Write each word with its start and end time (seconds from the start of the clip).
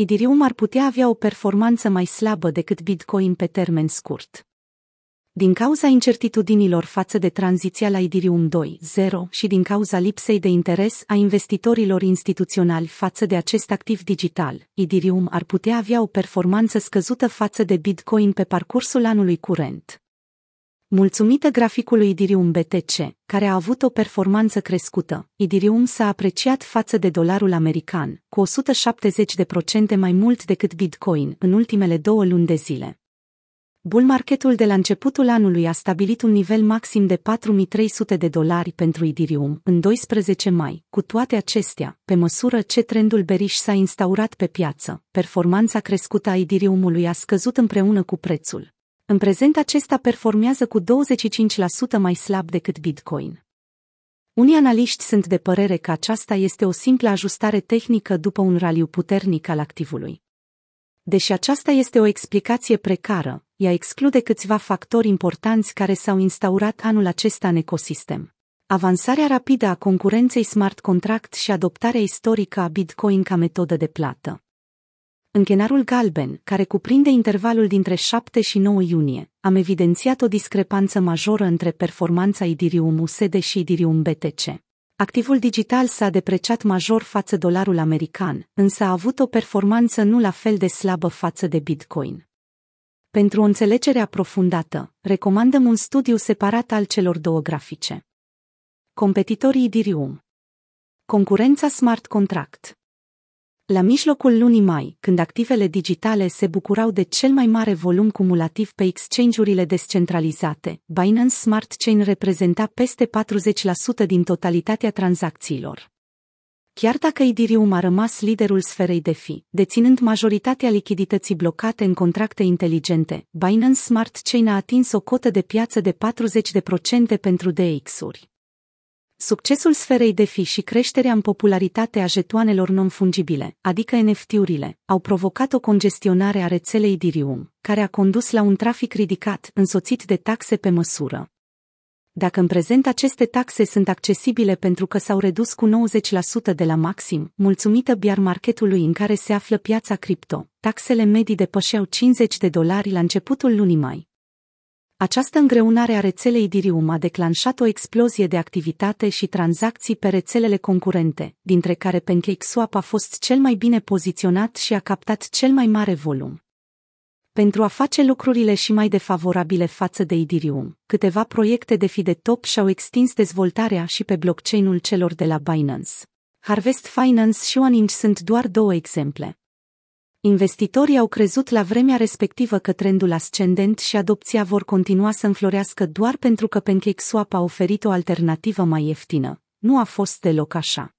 Ethereum 0.00 0.42
ar 0.42 0.52
putea 0.52 0.84
avea 0.84 1.08
o 1.08 1.14
performanță 1.14 1.88
mai 1.88 2.04
slabă 2.04 2.50
decât 2.50 2.82
Bitcoin 2.82 3.34
pe 3.34 3.46
termen 3.46 3.88
scurt. 3.88 4.46
Din 5.32 5.52
cauza 5.52 5.86
incertitudinilor 5.86 6.84
față 6.84 7.18
de 7.18 7.28
tranziția 7.28 7.88
la 7.88 7.98
Ethereum 7.98 8.48
2.0 8.48 9.10
și 9.30 9.46
din 9.46 9.62
cauza 9.62 9.98
lipsei 9.98 10.38
de 10.38 10.48
interes 10.48 11.02
a 11.06 11.14
investitorilor 11.14 12.02
instituționali 12.02 12.86
față 12.86 13.26
de 13.26 13.36
acest 13.36 13.70
activ 13.70 14.02
digital, 14.04 14.68
Ethereum 14.74 15.28
ar 15.30 15.44
putea 15.44 15.76
avea 15.76 16.00
o 16.00 16.06
performanță 16.06 16.78
scăzută 16.78 17.28
față 17.28 17.64
de 17.64 17.76
Bitcoin 17.76 18.32
pe 18.32 18.44
parcursul 18.44 19.04
anului 19.04 19.36
curent. 19.36 20.02
Mulțumită 20.90 21.48
graficului 21.48 22.10
Ethereum 22.10 22.50
BTC, 22.50 23.16
care 23.26 23.46
a 23.46 23.54
avut 23.54 23.82
o 23.82 23.88
performanță 23.88 24.60
crescută, 24.60 25.28
Ethereum 25.36 25.84
s-a 25.84 26.06
apreciat 26.06 26.62
față 26.62 26.98
de 26.98 27.10
dolarul 27.10 27.52
american, 27.52 28.22
cu 28.28 28.42
170% 29.94 29.96
mai 29.96 30.12
mult 30.12 30.44
decât 30.44 30.74
Bitcoin 30.74 31.36
în 31.38 31.52
ultimele 31.52 31.96
două 31.96 32.24
luni 32.24 32.46
de 32.46 32.54
zile. 32.54 33.00
Bull 33.80 34.04
marketul 34.04 34.54
de 34.54 34.64
la 34.64 34.74
începutul 34.74 35.28
anului 35.28 35.66
a 35.66 35.72
stabilit 35.72 36.22
un 36.22 36.30
nivel 36.30 36.62
maxim 36.62 37.06
de 37.06 37.16
4300 37.16 38.16
de 38.16 38.28
dolari 38.28 38.72
pentru 38.72 39.04
Ethereum 39.04 39.60
în 39.64 39.80
12 39.80 40.50
mai. 40.50 40.84
Cu 40.90 41.02
toate 41.02 41.36
acestea, 41.36 41.98
pe 42.04 42.14
măsură 42.14 42.60
ce 42.60 42.82
trendul 42.82 43.22
beriș 43.22 43.54
s-a 43.54 43.72
instaurat 43.72 44.34
pe 44.34 44.46
piață, 44.46 45.02
performanța 45.10 45.80
crescută 45.80 46.30
a 46.30 46.36
Ethereum-ului 46.36 47.06
a 47.06 47.12
scăzut 47.12 47.56
împreună 47.56 48.02
cu 48.02 48.16
prețul. 48.16 48.76
În 49.10 49.18
prezent 49.18 49.56
acesta 49.56 49.96
performează 49.96 50.66
cu 50.66 50.80
25% 50.80 50.84
mai 51.98 52.14
slab 52.14 52.50
decât 52.50 52.78
Bitcoin. 52.78 53.44
Unii 54.32 54.56
analiști 54.56 55.02
sunt 55.02 55.26
de 55.26 55.38
părere 55.38 55.76
că 55.76 55.90
aceasta 55.90 56.34
este 56.34 56.64
o 56.64 56.70
simplă 56.70 57.08
ajustare 57.08 57.60
tehnică 57.60 58.16
după 58.16 58.40
un 58.40 58.56
raliu 58.56 58.86
puternic 58.86 59.48
al 59.48 59.58
activului. 59.58 60.22
Deși 61.02 61.32
aceasta 61.32 61.70
este 61.70 62.00
o 62.00 62.06
explicație 62.06 62.76
precară, 62.76 63.44
ea 63.56 63.72
exclude 63.72 64.20
câțiva 64.20 64.56
factori 64.56 65.08
importanți 65.08 65.74
care 65.74 65.94
s-au 65.94 66.18
instaurat 66.18 66.80
anul 66.82 67.06
acesta 67.06 67.48
în 67.48 67.56
ecosistem. 67.56 68.34
Avansarea 68.66 69.26
rapidă 69.26 69.66
a 69.66 69.74
concurenței 69.74 70.42
smart 70.42 70.80
contract 70.80 71.34
și 71.34 71.50
adoptarea 71.50 72.00
istorică 72.00 72.60
a 72.60 72.68
Bitcoin 72.68 73.22
ca 73.22 73.36
metodă 73.36 73.76
de 73.76 73.86
plată. 73.86 74.42
Închenarul 75.38 75.84
galben, 75.84 76.40
care 76.44 76.64
cuprinde 76.64 77.10
intervalul 77.10 77.66
dintre 77.66 77.94
7 77.94 78.40
și 78.40 78.58
9 78.58 78.82
iunie, 78.82 79.30
am 79.40 79.54
evidențiat 79.54 80.20
o 80.20 80.28
discrepanță 80.28 81.00
majoră 81.00 81.44
între 81.44 81.70
performanța 81.70 82.44
Ethereum 82.44 83.00
USD 83.00 83.38
și 83.38 83.58
Ethereum 83.58 84.02
BTC. 84.02 84.62
Activul 84.96 85.38
digital 85.38 85.86
s-a 85.86 86.10
depreciat 86.10 86.62
major 86.62 87.02
față 87.02 87.36
dolarul 87.36 87.78
american, 87.78 88.48
însă 88.54 88.84
a 88.84 88.90
avut 88.90 89.18
o 89.18 89.26
performanță 89.26 90.02
nu 90.02 90.20
la 90.20 90.30
fel 90.30 90.56
de 90.56 90.66
slabă 90.66 91.08
față 91.08 91.46
de 91.46 91.58
Bitcoin. 91.58 92.28
Pentru 93.10 93.40
o 93.40 93.44
înțelegere 93.44 93.98
aprofundată, 93.98 94.94
recomandăm 95.00 95.64
un 95.64 95.76
studiu 95.76 96.16
separat 96.16 96.72
al 96.72 96.84
celor 96.84 97.18
două 97.18 97.40
grafice. 97.40 98.06
Competitorii 98.92 99.64
Ethereum 99.64 100.24
Concurența 101.04 101.68
Smart 101.68 102.06
Contract 102.06 102.77
la 103.68 103.80
mijlocul 103.80 104.38
lunii 104.38 104.60
mai, 104.60 104.96
când 105.00 105.18
activele 105.18 105.66
digitale 105.66 106.28
se 106.28 106.46
bucurau 106.46 106.90
de 106.90 107.02
cel 107.02 107.30
mai 107.30 107.46
mare 107.46 107.74
volum 107.74 108.10
cumulativ 108.10 108.72
pe 108.72 108.84
exchange-urile 108.84 109.64
descentralizate, 109.64 110.80
Binance 110.84 111.34
Smart 111.34 111.72
Chain 111.72 112.02
reprezenta 112.02 112.70
peste 112.74 113.10
40% 114.02 114.06
din 114.06 114.22
totalitatea 114.22 114.90
tranzacțiilor. 114.90 115.90
Chiar 116.72 116.96
dacă 116.96 117.22
Ethereum 117.22 117.72
a 117.72 117.80
rămas 117.80 118.20
liderul 118.20 118.60
sferei 118.60 119.00
DeFi, 119.00 119.44
deținând 119.48 119.98
majoritatea 119.98 120.70
lichidității 120.70 121.34
blocate 121.34 121.84
în 121.84 121.94
contracte 121.94 122.42
inteligente, 122.42 123.26
Binance 123.30 123.80
Smart 123.80 124.16
Chain 124.16 124.48
a 124.48 124.56
atins 124.56 124.92
o 124.92 125.00
cotă 125.00 125.30
de 125.30 125.42
piață 125.42 125.80
de 125.80 125.92
40% 127.16 127.20
pentru 127.20 127.50
DX-uri. 127.50 128.28
Succesul 129.20 129.72
sferei 129.72 130.14
DeFi 130.14 130.42
și 130.42 130.60
creșterea 130.60 131.12
în 131.12 131.20
popularitate 131.20 132.00
a 132.00 132.06
jetoanelor 132.06 132.68
non-fungibile, 132.68 133.56
adică 133.60 133.96
NFT-urile, 133.96 134.78
au 134.84 134.98
provocat 134.98 135.52
o 135.52 135.60
congestionare 135.60 136.42
a 136.42 136.46
rețelei 136.46 136.92
Ethereum, 136.92 137.52
care 137.60 137.80
a 137.80 137.86
condus 137.86 138.30
la 138.30 138.42
un 138.42 138.56
trafic 138.56 138.92
ridicat, 138.92 139.50
însoțit 139.54 140.04
de 140.04 140.16
taxe 140.16 140.56
pe 140.56 140.70
măsură. 140.70 141.30
Dacă 142.12 142.40
în 142.40 142.46
prezent 142.46 142.86
aceste 142.86 143.24
taxe 143.24 143.64
sunt 143.64 143.88
accesibile 143.88 144.54
pentru 144.54 144.86
că 144.86 144.98
s-au 144.98 145.18
redus 145.18 145.54
cu 145.54 145.68
90% 146.50 146.54
de 146.54 146.64
la 146.64 146.74
maxim, 146.74 147.32
mulțumită 147.34 147.94
biar 147.94 148.18
marketului 148.18 148.84
în 148.84 148.92
care 148.92 149.14
se 149.14 149.32
află 149.32 149.56
piața 149.56 149.96
cripto, 149.96 150.48
taxele 150.60 151.04
medii 151.04 151.34
depășeau 151.34 151.84
50 151.84 152.36
de 152.36 152.48
dolari 152.48 152.90
la 152.90 152.98
începutul 152.98 153.56
lunii 153.56 153.76
mai. 153.76 154.07
Această 155.00 155.38
îngreunare 155.38 155.92
a 155.92 156.00
rețelei 156.00 156.44
Ethereum 156.44 156.88
a 156.88 156.98
declanșat 156.98 157.60
o 157.60 157.66
explozie 157.66 158.26
de 158.26 158.36
activitate 158.36 159.08
și 159.08 159.26
tranzacții 159.26 159.96
pe 159.96 160.08
rețelele 160.08 160.56
concurente, 160.56 161.36
dintre 161.40 161.74
care 161.74 162.00
PancakeSwap 162.00 162.74
a 162.74 162.80
fost 162.80 163.18
cel 163.18 163.38
mai 163.38 163.54
bine 163.54 163.80
poziționat 163.80 164.56
și 164.56 164.74
a 164.74 164.80
captat 164.80 165.28
cel 165.28 165.50
mai 165.50 165.66
mare 165.66 165.94
volum. 165.94 166.42
Pentru 167.32 167.62
a 167.62 167.66
face 167.66 168.02
lucrurile 168.02 168.54
și 168.54 168.72
mai 168.72 168.88
defavorabile 168.88 169.66
față 169.66 170.04
de 170.04 170.14
Ethereum, 170.14 170.78
câteva 170.86 171.24
proiecte 171.24 171.76
de 171.76 171.86
fi 171.86 172.02
de 172.02 172.14
top 172.14 172.44
și-au 172.44 172.68
extins 172.68 173.14
dezvoltarea 173.14 173.84
și 173.84 174.04
pe 174.04 174.16
blockchain-ul 174.16 174.78
celor 174.78 175.14
de 175.14 175.24
la 175.24 175.38
Binance. 175.38 175.90
Harvest 176.38 176.86
Finance 176.86 177.38
și 177.44 177.58
OneInch 177.58 177.92
sunt 177.92 178.20
doar 178.20 178.48
două 178.48 178.74
exemple. 178.74 179.38
Investitorii 180.28 180.98
au 180.98 181.06
crezut 181.06 181.48
la 181.48 181.62
vremea 181.62 181.96
respectivă 181.96 182.58
că 182.58 182.72
trendul 182.72 183.12
ascendent 183.12 183.78
și 183.78 183.96
adopția 183.96 184.44
vor 184.44 184.64
continua 184.64 185.10
să 185.10 185.26
înflorească 185.26 185.86
doar 185.86 186.16
pentru 186.16 186.48
că 186.48 186.60
PancakeSwap 186.60 187.32
a 187.32 187.40
oferit 187.40 187.84
o 187.84 187.90
alternativă 187.90 188.62
mai 188.62 188.84
ieftină. 188.84 189.42
Nu 189.58 189.78
a 189.78 189.84
fost 189.84 190.20
deloc 190.20 190.54
așa. 190.54 190.97